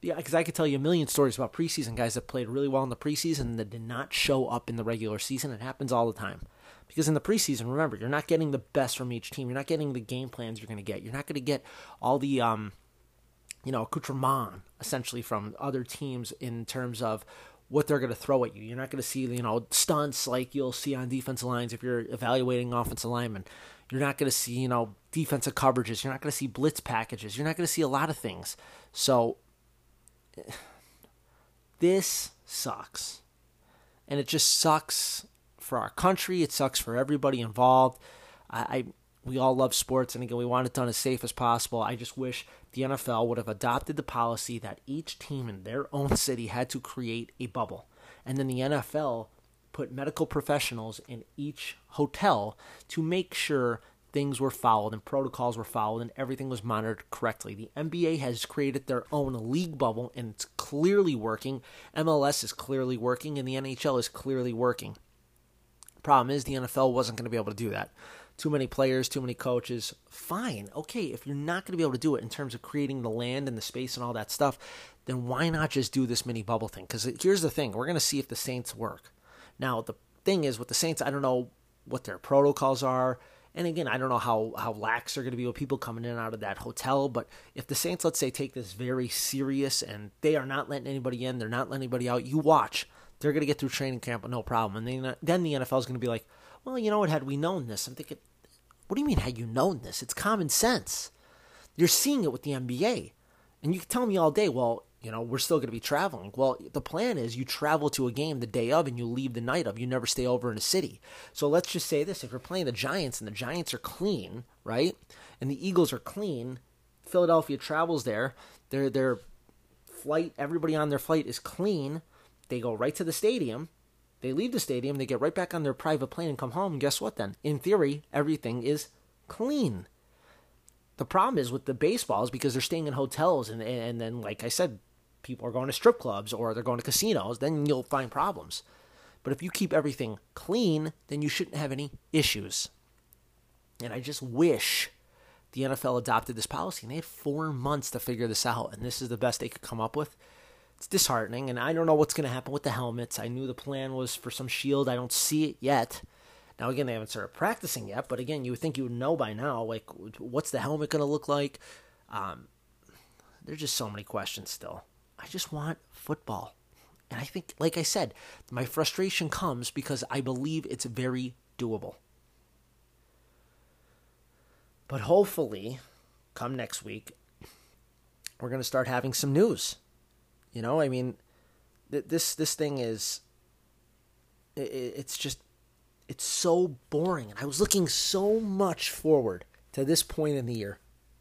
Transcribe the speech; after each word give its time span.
Yeah, 0.00 0.14
because 0.14 0.34
I 0.34 0.42
could 0.42 0.54
tell 0.54 0.66
you 0.66 0.76
a 0.76 0.80
million 0.80 1.08
stories 1.08 1.36
about 1.36 1.52
preseason 1.52 1.96
guys 1.96 2.14
that 2.14 2.26
played 2.26 2.48
really 2.48 2.68
well 2.68 2.82
in 2.82 2.88
the 2.88 2.96
preseason 2.96 3.56
that 3.56 3.70
did 3.70 3.82
not 3.82 4.12
show 4.12 4.46
up 4.46 4.68
in 4.68 4.76
the 4.76 4.84
regular 4.84 5.18
season. 5.18 5.52
It 5.52 5.60
happens 5.60 5.92
all 5.92 6.06
the 6.10 6.18
time. 6.18 6.42
Because 6.88 7.08
in 7.08 7.14
the 7.14 7.20
preseason, 7.20 7.70
remember, 7.70 7.96
you're 7.96 8.08
not 8.08 8.26
getting 8.26 8.50
the 8.50 8.58
best 8.58 8.96
from 8.96 9.12
each 9.12 9.30
team. 9.30 9.48
You're 9.48 9.58
not 9.58 9.66
getting 9.66 9.92
the 9.92 10.00
game 10.00 10.28
plans 10.28 10.60
you're 10.60 10.68
going 10.68 10.78
to 10.78 10.82
get. 10.82 11.02
You're 11.02 11.12
not 11.12 11.26
going 11.26 11.34
to 11.34 11.40
get 11.40 11.64
all 12.00 12.18
the, 12.18 12.40
um, 12.40 12.72
you 13.64 13.72
know, 13.72 13.82
accoutrement 13.82 14.62
essentially 14.80 15.22
from 15.22 15.54
other 15.58 15.84
teams 15.84 16.32
in 16.32 16.64
terms 16.64 17.02
of 17.02 17.24
what 17.68 17.86
they're 17.86 17.98
going 17.98 18.12
to 18.12 18.16
throw 18.16 18.44
at 18.44 18.56
you. 18.56 18.62
You're 18.62 18.76
not 18.76 18.90
going 18.90 19.02
to 19.02 19.06
see, 19.06 19.20
you 19.20 19.42
know, 19.42 19.66
stunts 19.70 20.26
like 20.26 20.54
you'll 20.54 20.72
see 20.72 20.94
on 20.94 21.08
defensive 21.08 21.48
lines 21.48 21.72
if 21.72 21.82
you're 21.82 22.00
evaluating 22.00 22.72
offensive 22.72 23.10
linemen. 23.10 23.44
You're 23.90 24.00
not 24.00 24.18
going 24.18 24.30
to 24.30 24.36
see, 24.36 24.58
you 24.58 24.68
know, 24.68 24.94
defensive 25.12 25.54
coverages. 25.54 26.04
You're 26.04 26.12
not 26.12 26.20
going 26.20 26.30
to 26.30 26.36
see 26.36 26.46
blitz 26.46 26.80
packages. 26.80 27.36
You're 27.36 27.46
not 27.46 27.56
going 27.56 27.66
to 27.66 27.72
see 27.72 27.82
a 27.82 27.88
lot 27.88 28.10
of 28.10 28.16
things. 28.16 28.56
So 28.92 29.36
this 31.78 32.30
sucks. 32.44 33.22
And 34.06 34.18
it 34.18 34.26
just 34.26 34.58
sucks 34.58 35.26
for 35.58 35.78
our 35.78 35.90
country. 35.90 36.42
It 36.42 36.52
sucks 36.52 36.78
for 36.78 36.96
everybody 36.96 37.40
involved. 37.40 38.00
I, 38.50 38.60
I 38.60 38.84
we 39.24 39.36
all 39.36 39.54
love 39.54 39.74
sports, 39.74 40.14
and 40.14 40.24
again, 40.24 40.38
we 40.38 40.46
want 40.46 40.66
it 40.66 40.72
done 40.72 40.88
as 40.88 40.96
safe 40.96 41.22
as 41.22 41.32
possible. 41.32 41.82
I 41.82 41.96
just 41.96 42.16
wish 42.16 42.46
the 42.72 42.82
NFL 42.82 43.26
would 43.26 43.38
have 43.38 43.48
adopted 43.48 43.96
the 43.96 44.02
policy 44.02 44.58
that 44.58 44.80
each 44.86 45.18
team 45.18 45.48
in 45.48 45.64
their 45.64 45.92
own 45.94 46.16
city 46.16 46.48
had 46.48 46.68
to 46.70 46.80
create 46.80 47.32
a 47.40 47.46
bubble, 47.46 47.86
and 48.24 48.36
then 48.36 48.46
the 48.46 48.60
NFL 48.60 49.28
put 49.72 49.92
medical 49.92 50.26
professionals 50.26 51.00
in 51.06 51.24
each 51.36 51.76
hotel 51.90 52.58
to 52.88 53.02
make 53.02 53.32
sure 53.32 53.80
things 54.12 54.40
were 54.40 54.50
followed 54.50 54.92
and 54.92 55.04
protocols 55.04 55.56
were 55.56 55.64
followed 55.64 56.00
and 56.00 56.10
everything 56.16 56.48
was 56.48 56.64
monitored 56.64 57.08
correctly. 57.10 57.54
The 57.54 57.70
NBA 57.76 58.18
has 58.18 58.46
created 58.46 58.86
their 58.86 59.04
own 59.12 59.34
league 59.50 59.78
bubble 59.78 60.12
and 60.16 60.30
it's 60.30 60.46
clearly 60.56 61.14
working. 61.14 61.62
MLS 61.96 62.42
is 62.42 62.52
clearly 62.52 62.96
working 62.96 63.38
and 63.38 63.46
the 63.46 63.54
NHL 63.54 63.98
is 63.98 64.08
clearly 64.08 64.52
working. 64.52 64.96
Problem 66.02 66.34
is, 66.34 66.44
the 66.44 66.54
NFL 66.54 66.92
wasn't 66.92 67.18
going 67.18 67.24
to 67.24 67.30
be 67.30 67.36
able 67.36 67.52
to 67.52 67.56
do 67.56 67.70
that. 67.70 67.90
Too 68.38 68.50
many 68.50 68.68
players, 68.68 69.08
too 69.08 69.20
many 69.20 69.34
coaches. 69.34 69.94
Fine. 70.08 70.68
Okay, 70.74 71.06
if 71.06 71.26
you're 71.26 71.36
not 71.36 71.66
going 71.66 71.72
to 71.72 71.76
be 71.76 71.82
able 71.82 71.92
to 71.92 71.98
do 71.98 72.14
it 72.14 72.22
in 72.22 72.28
terms 72.28 72.54
of 72.54 72.62
creating 72.62 73.02
the 73.02 73.10
land 73.10 73.48
and 73.48 73.58
the 73.58 73.62
space 73.62 73.96
and 73.96 74.04
all 74.04 74.12
that 74.12 74.30
stuff, 74.30 74.58
then 75.06 75.26
why 75.26 75.50
not 75.50 75.70
just 75.70 75.92
do 75.92 76.06
this 76.06 76.24
mini 76.24 76.42
bubble 76.42 76.68
thing? 76.68 76.84
Because 76.84 77.02
here's 77.20 77.42
the 77.42 77.50
thing 77.50 77.72
we're 77.72 77.84
going 77.84 77.94
to 77.94 78.00
see 78.00 78.20
if 78.20 78.28
the 78.28 78.36
Saints 78.36 78.76
work. 78.76 79.12
Now, 79.58 79.82
the 79.82 79.94
thing 80.24 80.44
is, 80.44 80.56
with 80.56 80.68
the 80.68 80.74
Saints, 80.74 81.02
I 81.02 81.10
don't 81.10 81.20
know 81.20 81.50
what 81.84 82.04
their 82.04 82.18
protocols 82.18 82.82
are. 82.84 83.18
And 83.56 83.66
again, 83.66 83.88
I 83.88 83.98
don't 83.98 84.08
know 84.08 84.18
how, 84.18 84.52
how 84.56 84.72
lax 84.72 85.14
they're 85.14 85.24
going 85.24 85.32
to 85.32 85.36
be 85.36 85.46
with 85.46 85.56
people 85.56 85.78
coming 85.78 86.04
in 86.04 86.12
and 86.12 86.20
out 86.20 86.34
of 86.34 86.40
that 86.40 86.58
hotel. 86.58 87.08
But 87.08 87.28
if 87.56 87.66
the 87.66 87.74
Saints, 87.74 88.04
let's 88.04 88.20
say, 88.20 88.30
take 88.30 88.52
this 88.52 88.72
very 88.72 89.08
serious 89.08 89.82
and 89.82 90.12
they 90.20 90.36
are 90.36 90.46
not 90.46 90.70
letting 90.70 90.86
anybody 90.86 91.24
in, 91.24 91.38
they're 91.38 91.48
not 91.48 91.68
letting 91.70 91.82
anybody 91.82 92.08
out, 92.08 92.24
you 92.24 92.38
watch. 92.38 92.88
They're 93.18 93.32
going 93.32 93.40
to 93.40 93.46
get 93.46 93.58
through 93.58 93.70
training 93.70 93.98
camp 93.98 94.22
with 94.22 94.30
no 94.30 94.44
problem. 94.44 94.86
And 94.86 95.04
then, 95.04 95.16
then 95.22 95.42
the 95.42 95.54
NFL 95.54 95.80
is 95.80 95.86
going 95.86 95.94
to 95.94 95.98
be 95.98 96.06
like, 96.06 96.24
well, 96.68 96.78
you 96.78 96.90
know 96.90 96.98
what? 96.98 97.10
Had 97.10 97.24
we 97.24 97.36
known 97.36 97.66
this, 97.66 97.86
I'm 97.86 97.94
thinking, 97.94 98.18
what 98.86 98.94
do 98.94 99.00
you 99.00 99.06
mean, 99.06 99.18
had 99.18 99.38
you 99.38 99.46
known 99.46 99.80
this? 99.82 100.02
It's 100.02 100.14
common 100.14 100.48
sense. 100.48 101.10
You're 101.76 101.88
seeing 101.88 102.24
it 102.24 102.32
with 102.32 102.42
the 102.42 102.52
NBA. 102.52 103.12
And 103.62 103.74
you 103.74 103.80
can 103.80 103.88
tell 103.88 104.06
me 104.06 104.16
all 104.16 104.30
day, 104.30 104.48
well, 104.48 104.84
you 105.00 105.10
know, 105.10 105.20
we're 105.20 105.38
still 105.38 105.58
going 105.58 105.68
to 105.68 105.72
be 105.72 105.80
traveling. 105.80 106.32
Well, 106.36 106.56
the 106.72 106.80
plan 106.80 107.18
is 107.18 107.36
you 107.36 107.44
travel 107.44 107.88
to 107.90 108.08
a 108.08 108.12
game 108.12 108.40
the 108.40 108.46
day 108.46 108.72
of 108.72 108.88
and 108.88 108.98
you 108.98 109.06
leave 109.06 109.34
the 109.34 109.40
night 109.40 109.66
of. 109.66 109.78
You 109.78 109.86
never 109.86 110.06
stay 110.06 110.26
over 110.26 110.50
in 110.50 110.58
a 110.58 110.62
city. 110.62 111.00
So 111.32 111.48
let's 111.48 111.70
just 111.70 111.86
say 111.86 112.04
this 112.04 112.24
if 112.24 112.30
you're 112.30 112.40
playing 112.40 112.66
the 112.66 112.72
Giants 112.72 113.20
and 113.20 113.28
the 113.28 113.32
Giants 113.32 113.72
are 113.72 113.78
clean, 113.78 114.44
right? 114.64 114.96
And 115.40 115.50
the 115.50 115.66
Eagles 115.66 115.92
are 115.92 115.98
clean, 115.98 116.58
Philadelphia 117.06 117.56
travels 117.56 118.04
there. 118.04 118.34
Their 118.70 118.90
their 118.90 119.18
flight, 119.86 120.32
everybody 120.36 120.74
on 120.74 120.88
their 120.88 120.98
flight 120.98 121.26
is 121.26 121.38
clean 121.38 122.02
they 122.48 122.60
go 122.60 122.72
right 122.72 122.94
to 122.94 123.04
the 123.04 123.12
stadium. 123.12 123.68
They 124.20 124.32
leave 124.32 124.52
the 124.52 124.60
stadium, 124.60 124.96
they 124.96 125.06
get 125.06 125.20
right 125.20 125.34
back 125.34 125.54
on 125.54 125.62
their 125.62 125.74
private 125.74 126.08
plane 126.08 126.28
and 126.28 126.38
come 126.38 126.52
home. 126.52 126.72
And 126.72 126.80
guess 126.80 127.00
what 127.00 127.16
then? 127.16 127.36
In 127.44 127.58
theory, 127.58 128.02
everything 128.12 128.62
is 128.62 128.88
clean. 129.28 129.86
The 130.96 131.04
problem 131.04 131.38
is 131.38 131.52
with 131.52 131.66
the 131.66 131.74
baseballs 131.74 132.30
because 132.30 132.54
they're 132.54 132.60
staying 132.60 132.88
in 132.88 132.94
hotels 132.94 133.48
and 133.48 133.62
and 133.62 134.00
then 134.00 134.20
like 134.20 134.42
I 134.42 134.48
said, 134.48 134.80
people 135.22 135.46
are 135.46 135.52
going 135.52 135.68
to 135.68 135.72
strip 135.72 135.98
clubs 136.00 136.32
or 136.32 136.52
they're 136.52 136.62
going 136.62 136.78
to 136.78 136.84
casinos, 136.84 137.38
then 137.38 137.66
you'll 137.66 137.84
find 137.84 138.10
problems. 138.10 138.64
But 139.22 139.32
if 139.32 139.42
you 139.42 139.50
keep 139.50 139.72
everything 139.72 140.18
clean, 140.34 140.92
then 141.08 141.22
you 141.22 141.28
shouldn't 141.28 141.56
have 141.56 141.70
any 141.70 141.92
issues. 142.12 142.68
And 143.82 143.92
I 143.92 144.00
just 144.00 144.22
wish 144.22 144.90
the 145.52 145.62
NFL 145.62 145.98
adopted 145.98 146.34
this 146.34 146.46
policy 146.46 146.84
and 146.84 146.90
they 146.90 146.96
had 146.96 147.04
four 147.04 147.52
months 147.52 147.90
to 147.92 148.00
figure 148.00 148.26
this 148.26 148.44
out, 148.46 148.72
and 148.72 148.82
this 148.82 149.00
is 149.00 149.08
the 149.08 149.16
best 149.16 149.40
they 149.40 149.48
could 149.48 149.62
come 149.62 149.80
up 149.80 149.94
with. 149.96 150.16
It's 150.78 150.86
disheartening, 150.86 151.50
and 151.50 151.58
I 151.58 151.72
don't 151.72 151.86
know 151.86 151.94
what's 151.94 152.14
going 152.14 152.26
to 152.26 152.32
happen 152.32 152.52
with 152.52 152.62
the 152.62 152.70
helmets. 152.70 153.18
I 153.18 153.26
knew 153.26 153.46
the 153.46 153.54
plan 153.54 153.94
was 153.94 154.14
for 154.14 154.30
some 154.30 154.46
shield. 154.46 154.88
I 154.88 154.94
don't 154.94 155.12
see 155.12 155.44
it 155.44 155.56
yet. 155.58 156.02
Now, 156.60 156.70
again, 156.70 156.86
they 156.86 156.92
haven't 156.92 157.10
started 157.10 157.34
practicing 157.34 157.88
yet, 157.88 158.08
but 158.08 158.20
again, 158.20 158.44
you 158.44 158.52
would 158.52 158.60
think 158.60 158.78
you 158.78 158.84
would 158.84 158.92
know 158.92 159.16
by 159.16 159.32
now. 159.32 159.62
Like, 159.62 159.84
what's 160.18 160.52
the 160.52 160.60
helmet 160.60 160.90
going 160.90 161.00
to 161.00 161.04
look 161.04 161.28
like? 161.28 161.58
Um, 162.10 162.46
there's 163.44 163.60
just 163.60 163.74
so 163.76 163.90
many 163.90 164.04
questions 164.04 164.50
still. 164.50 164.84
I 165.18 165.26
just 165.26 165.52
want 165.52 165.78
football. 165.90 166.54
And 167.10 167.20
I 167.20 167.24
think, 167.24 167.54
like 167.58 167.76
I 167.76 167.82
said, 167.82 168.14
my 168.50 168.64
frustration 168.64 169.28
comes 169.28 169.70
because 169.70 170.04
I 170.10 170.20
believe 170.20 170.66
it's 170.70 170.84
very 170.84 171.34
doable. 171.58 171.96
But 174.86 175.02
hopefully, 175.02 175.80
come 176.34 176.56
next 176.56 176.84
week, 176.84 177.12
we're 178.40 178.48
going 178.48 178.60
to 178.60 178.64
start 178.64 178.86
having 178.86 179.12
some 179.12 179.32
news. 179.32 179.76
You 180.52 180.62
know, 180.62 180.80
I 180.80 180.88
mean, 180.88 181.16
th- 181.90 182.04
this 182.08 182.34
this 182.34 182.54
thing 182.54 182.78
is 182.78 183.20
it, 184.56 184.60
it's 184.96 185.18
just 185.18 185.40
it's 186.08 186.24
so 186.24 186.76
boring. 186.90 187.30
And 187.30 187.38
I 187.38 187.44
was 187.44 187.60
looking 187.60 187.86
so 187.88 188.40
much 188.40 188.90
forward 188.90 189.44
to 189.72 189.84
this 189.84 190.02
point 190.02 190.36
in 190.36 190.46
the 190.46 190.54
year. 190.54 190.78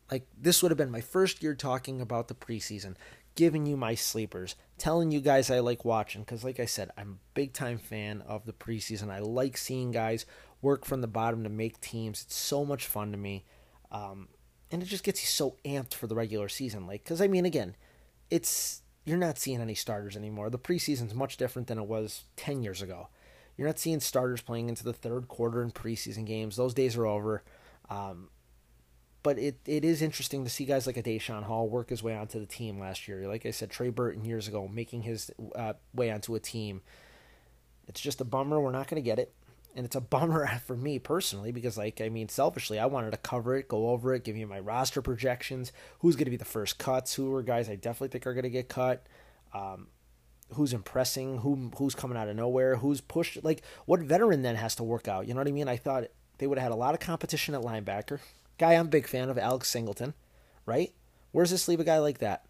Like 0.09 0.27
this 0.39 0.61
would 0.61 0.71
have 0.71 0.77
been 0.77 0.91
my 0.91 1.01
first 1.01 1.43
year 1.43 1.53
talking 1.53 1.99
about 1.99 2.29
the 2.29 2.35
preseason, 2.35 2.95
giving 3.35 3.65
you 3.65 3.75
my 3.75 3.95
sleepers, 3.95 4.55
telling 4.77 5.11
you 5.11 5.19
guys 5.19 5.51
I 5.51 5.59
like 5.59 5.83
watching 5.83 6.21
because, 6.21 6.43
like 6.43 6.59
I 6.59 6.65
said, 6.65 6.91
I'm 6.97 7.09
a 7.09 7.33
big 7.33 7.53
time 7.53 7.77
fan 7.77 8.21
of 8.21 8.45
the 8.45 8.53
preseason. 8.53 9.09
I 9.09 9.19
like 9.19 9.57
seeing 9.57 9.91
guys 9.91 10.25
work 10.61 10.85
from 10.85 11.01
the 11.01 11.07
bottom 11.07 11.43
to 11.43 11.49
make 11.49 11.79
teams. 11.81 12.23
It's 12.23 12.35
so 12.35 12.65
much 12.65 12.87
fun 12.87 13.11
to 13.11 13.17
me, 13.17 13.43
um, 13.91 14.29
and 14.71 14.81
it 14.81 14.85
just 14.87 15.03
gets 15.03 15.21
you 15.21 15.27
so 15.27 15.57
amped 15.65 15.93
for 15.93 16.07
the 16.07 16.15
regular 16.15 16.47
season. 16.47 16.87
Like, 16.87 17.03
because 17.03 17.21
I 17.21 17.27
mean, 17.27 17.45
again, 17.45 17.75
it's 18.29 18.81
you're 19.07 19.17
not 19.17 19.39
seeing 19.39 19.61
any 19.61 19.73
starters 19.73 20.17
anymore. 20.17 20.49
The 20.49 20.59
preseason's 20.59 21.13
much 21.13 21.37
different 21.37 21.69
than 21.69 21.79
it 21.79 21.87
was 21.87 22.25
ten 22.35 22.61
years 22.61 22.81
ago. 22.81 23.07
You're 23.55 23.67
not 23.67 23.79
seeing 23.79 24.01
starters 24.01 24.41
playing 24.41 24.67
into 24.67 24.83
the 24.83 24.91
third 24.91 25.29
quarter 25.29 25.63
in 25.63 25.71
preseason 25.71 26.25
games. 26.25 26.57
Those 26.57 26.73
days 26.73 26.97
are 26.97 27.07
over. 27.07 27.41
Um, 27.89 28.29
but 29.23 29.39
it, 29.39 29.59
it 29.65 29.85
is 29.85 30.01
interesting 30.01 30.43
to 30.43 30.49
see 30.49 30.65
guys 30.65 30.85
like 30.85 30.97
a 30.97 31.03
Daeshon 31.03 31.43
Hall 31.43 31.69
work 31.69 31.89
his 31.89 32.03
way 32.03 32.17
onto 32.17 32.37
the 32.37 32.45
team 32.45 32.79
last 32.79 33.07
year. 33.07 33.25
Like 33.29 33.45
I 33.45 33.51
said, 33.51 33.69
Trey 33.69 33.89
Burton 33.89 34.25
years 34.25 34.49
ago 34.49 34.67
making 34.67 35.03
his 35.03 35.31
uh, 35.55 35.73
way 35.93 36.11
onto 36.11 36.35
a 36.35 36.39
team. 36.41 36.81
It's 37.87 38.01
just 38.01 38.19
a 38.19 38.25
bummer 38.25 38.59
we're 38.59 38.71
not 38.71 38.89
going 38.89 39.01
to 39.01 39.05
get 39.05 39.19
it. 39.19 39.33
And 39.77 39.85
it's 39.85 39.95
a 39.95 40.01
bummer 40.01 40.45
for 40.65 40.75
me 40.75 40.99
personally 40.99 41.53
because, 41.53 41.77
like, 41.77 42.01
I 42.01 42.09
mean, 42.09 42.27
selfishly, 42.27 42.79
I 42.79 42.87
wanted 42.87 43.11
to 43.11 43.17
cover 43.17 43.55
it, 43.55 43.69
go 43.69 43.89
over 43.91 44.13
it, 44.13 44.25
give 44.25 44.35
you 44.35 44.47
my 44.47 44.59
roster 44.59 45.01
projections, 45.01 45.71
who's 45.99 46.15
going 46.15 46.25
to 46.25 46.31
be 46.31 46.35
the 46.35 46.43
first 46.43 46.79
cuts, 46.79 47.13
who 47.13 47.33
are 47.35 47.43
guys 47.43 47.69
I 47.69 47.75
definitely 47.75 48.09
think 48.09 48.27
are 48.27 48.33
going 48.33 48.43
to 48.43 48.49
get 48.49 48.67
cut. 48.67 49.05
Um, 49.53 49.87
who's 50.53 50.73
impressing, 50.73 51.39
who 51.39 51.71
who's 51.77 51.95
coming 51.95 52.17
out 52.17 52.27
of 52.27 52.35
nowhere, 52.35 52.77
who's 52.77 53.01
pushed. 53.01 53.43
Like 53.43 53.61
what 53.85 53.99
veteran 53.99 54.41
then 54.41 54.55
has 54.55 54.75
to 54.75 54.83
work 54.83 55.07
out. 55.07 55.27
You 55.27 55.33
know 55.33 55.39
what 55.39 55.47
I 55.47 55.51
mean? 55.51 55.67
I 55.67 55.77
thought 55.77 56.05
they 56.37 56.47
would 56.47 56.57
have 56.57 56.63
had 56.63 56.71
a 56.71 56.75
lot 56.75 56.93
of 56.93 56.99
competition 56.99 57.55
at 57.55 57.61
linebacker. 57.61 58.19
Guy 58.57 58.73
I'm 58.73 58.87
a 58.87 58.89
big 58.89 59.07
fan 59.07 59.29
of, 59.29 59.37
Alex 59.37 59.69
Singleton, 59.69 60.13
right? 60.65 60.93
Where's 61.31 61.51
this 61.51 61.67
leave 61.67 61.79
a 61.79 61.83
guy 61.83 61.99
like 61.99 62.19
that? 62.19 62.45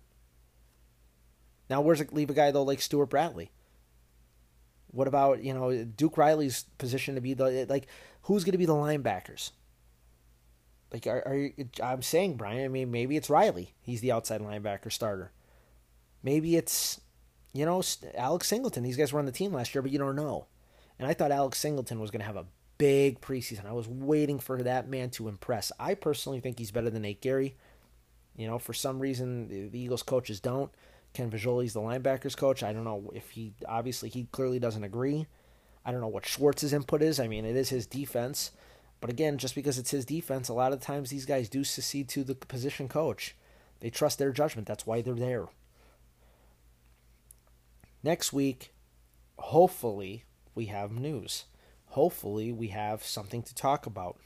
Now 1.69 1.81
where's 1.81 2.01
it 2.01 2.13
leave 2.13 2.29
a 2.29 2.33
guy 2.33 2.51
though 2.51 2.63
like 2.63 2.81
Stewart 2.81 3.09
Bradley? 3.09 3.51
What 4.97 5.07
about 5.07 5.43
you 5.43 5.53
know 5.53 5.83
Duke 5.83 6.17
Riley's 6.17 6.65
position 6.77 7.15
to 7.15 7.21
be 7.21 7.33
the 7.33 7.67
like 7.69 7.87
who's 8.23 8.43
going 8.43 8.53
to 8.53 8.57
be 8.57 8.65
the 8.65 8.73
linebackers? 8.73 9.51
Like 10.91 11.05
are, 11.05 11.21
are 11.27 11.35
you, 11.35 11.69
I'm 11.83 12.01
saying 12.01 12.37
Brian? 12.37 12.65
I 12.65 12.67
mean 12.67 12.89
maybe 12.89 13.15
it's 13.15 13.29
Riley. 13.29 13.75
He's 13.79 14.01
the 14.01 14.11
outside 14.11 14.41
linebacker 14.41 14.91
starter. 14.91 15.31
Maybe 16.23 16.55
it's 16.55 16.99
you 17.53 17.65
know, 17.65 17.81
Alex 18.15 18.47
Singleton. 18.47 18.83
These 18.83 18.97
guys 18.97 19.13
were 19.13 19.19
on 19.19 19.25
the 19.25 19.31
team 19.31 19.53
last 19.53 19.73
year, 19.73 19.81
but 19.81 19.91
you 19.91 19.99
don't 19.99 20.15
know. 20.15 20.45
And 20.99 21.07
I 21.07 21.13
thought 21.13 21.31
Alex 21.31 21.59
Singleton 21.59 21.99
was 21.99 22.11
going 22.11 22.21
to 22.21 22.25
have 22.25 22.35
a 22.35 22.45
big 22.77 23.21
preseason. 23.21 23.65
I 23.65 23.73
was 23.73 23.87
waiting 23.87 24.39
for 24.39 24.61
that 24.63 24.89
man 24.89 25.09
to 25.11 25.27
impress. 25.27 25.71
I 25.79 25.93
personally 25.93 26.39
think 26.39 26.59
he's 26.59 26.71
better 26.71 26.89
than 26.89 27.03
Nate 27.03 27.21
Gerry. 27.21 27.55
You 28.35 28.47
know, 28.47 28.59
for 28.59 28.73
some 28.73 28.99
reason, 28.99 29.69
the 29.71 29.79
Eagles 29.79 30.03
coaches 30.03 30.39
don't. 30.39 30.71
Ken 31.17 31.29
Visuoli's 31.29 31.73
the 31.73 31.81
linebackers 31.81 32.37
coach. 32.37 32.63
I 32.63 32.73
don't 32.73 32.83
know 32.83 33.11
if 33.13 33.31
he, 33.31 33.53
obviously, 33.67 34.09
he 34.09 34.27
clearly 34.31 34.59
doesn't 34.59 34.83
agree. 34.83 35.27
I 35.85 35.91
don't 35.91 36.01
know 36.01 36.07
what 36.07 36.25
Schwartz's 36.25 36.73
input 36.73 37.01
is. 37.01 37.19
I 37.19 37.27
mean, 37.27 37.45
it 37.45 37.55
is 37.55 37.69
his 37.69 37.85
defense. 37.85 38.51
But 39.01 39.09
again, 39.09 39.37
just 39.37 39.55
because 39.55 39.77
it's 39.77 39.91
his 39.91 40.05
defense, 40.05 40.49
a 40.49 40.53
lot 40.53 40.73
of 40.73 40.81
times 40.81 41.09
these 41.09 41.25
guys 41.25 41.49
do 41.49 41.63
secede 41.63 42.09
to 42.09 42.23
the 42.23 42.35
position 42.35 42.87
coach. 42.87 43.35
They 43.79 43.89
trust 43.89 44.17
their 44.17 44.31
judgment. 44.31 44.67
That's 44.67 44.87
why 44.87 45.01
they're 45.01 45.13
there 45.13 45.47
next 48.07 48.31
week, 48.31 48.73
hopefully, 49.37 50.23
we 50.55 50.67
have 50.67 50.91
news. 50.91 51.43
Hopefully, 51.87 52.53
we 52.53 52.69
have 52.69 53.03
something 53.03 53.43
to 53.43 53.53
talk 53.53 53.85
about. 53.85 54.17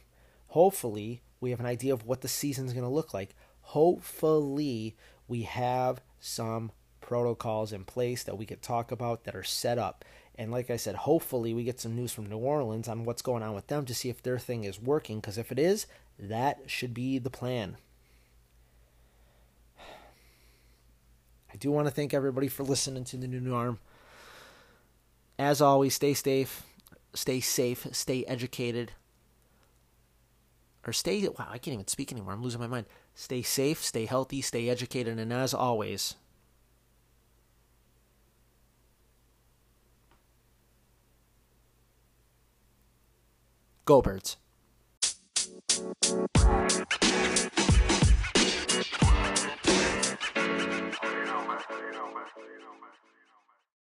Hopefully, 0.50 1.24
we 1.40 1.50
have 1.50 1.60
an 1.60 1.66
idea 1.66 1.92
of 1.92 2.06
what 2.06 2.22
the 2.22 2.28
season's 2.28 2.74
going 2.74 2.84
to 2.84 2.90
look 2.90 3.12
like. 3.12 3.36
Hopefully, 3.62 4.96
we 5.28 5.44
have 5.44 6.02
some 6.20 6.72
protocols 7.12 7.74
in 7.74 7.84
place 7.84 8.24
that 8.24 8.38
we 8.38 8.46
could 8.46 8.62
talk 8.62 8.90
about 8.90 9.26
that 9.26 9.36
are 9.36 9.44
set 9.44 9.78
up. 9.78 10.06
And 10.36 10.50
like 10.50 10.70
I 10.70 10.78
said, 10.78 10.96
hopefully, 10.96 11.54
we 11.54 11.66
get 11.66 11.78
some 11.78 11.94
news 11.94 12.14
from 12.14 12.30
New 12.30 12.38
Orleans 12.38 12.88
on 12.88 13.04
what's 13.04 13.22
going 13.22 13.44
on 13.44 13.54
with 13.54 13.68
them 13.68 13.84
to 13.84 13.94
see 13.94 14.08
if 14.08 14.24
their 14.24 14.40
thing 14.40 14.64
is 14.64 14.80
working. 14.82 15.20
Because 15.20 15.38
if 15.38 15.52
it 15.52 15.60
is, 15.60 15.88
that 16.18 16.60
should 16.68 16.94
be 16.94 17.20
the 17.20 17.30
plan. 17.30 17.76
I 19.78 21.58
do 21.60 21.70
want 21.70 21.86
to 21.86 21.94
thank 21.94 22.14
everybody 22.14 22.48
for 22.48 22.64
listening 22.64 23.04
to 23.04 23.18
the 23.18 23.28
new 23.28 23.42
norm. 23.42 23.80
As 25.38 25.62
always, 25.62 25.96
stay 25.96 26.14
safe, 26.14 26.64
stay 27.14 27.42
safe, 27.42 27.88
stay 27.92 28.24
educated, 28.24 28.94
or 30.88 30.94
stay. 30.94 31.28
Wow, 31.28 31.50
I 31.50 31.58
can't 31.58 31.74
even 31.74 31.88
speak 31.88 32.14
anymore. 32.14 32.32
I'm 32.32 32.42
losing 32.42 32.62
my 32.62 32.68
mind. 32.68 32.86
Stay 33.16 33.42
safe, 33.42 33.84
stay 33.84 34.06
healthy, 34.06 34.42
stay 34.42 34.70
educated, 34.70 35.20
and 35.20 35.34
as 35.34 35.54
always, 35.54 36.16
Go 43.92 44.02
Birds. 44.02 44.38